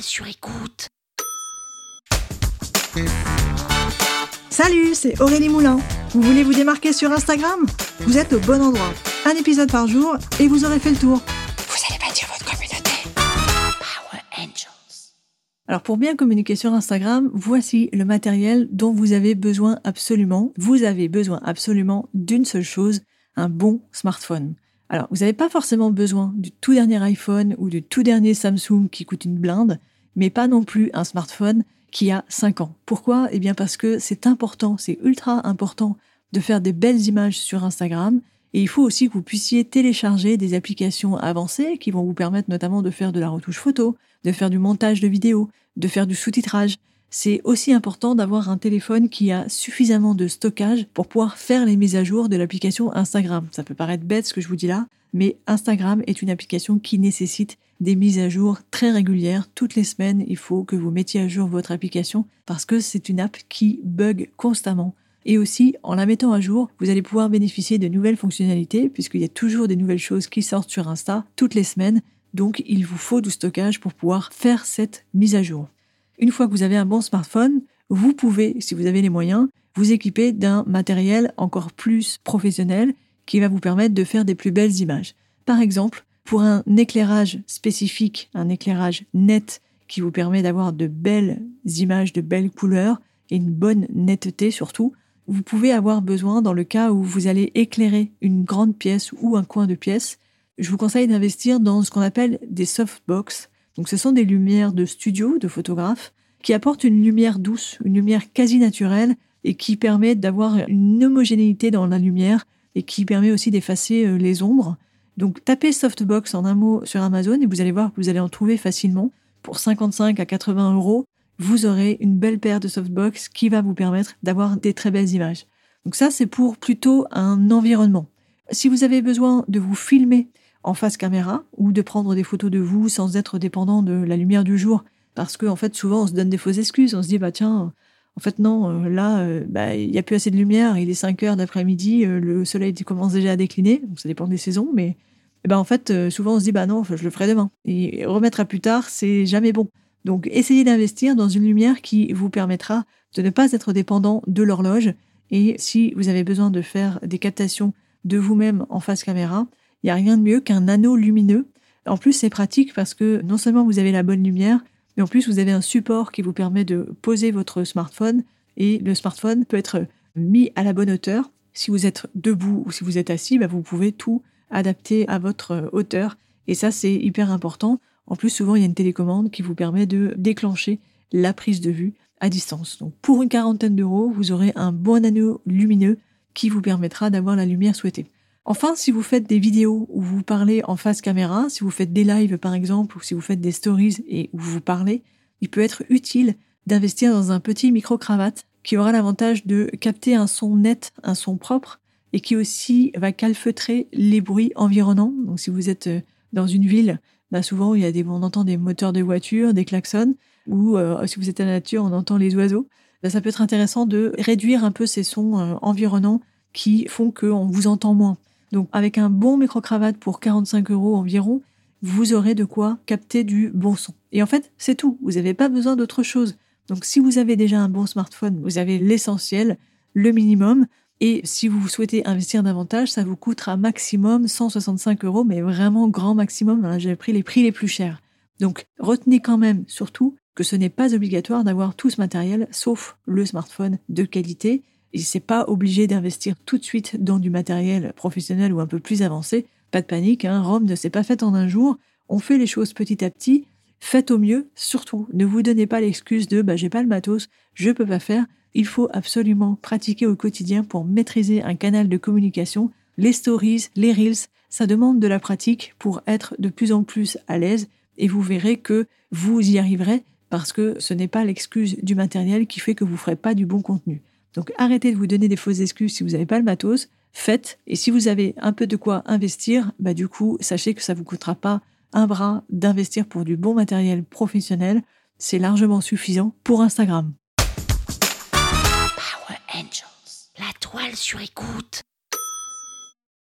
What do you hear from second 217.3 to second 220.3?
vous entend moins. Donc avec un bon micro-cravate pour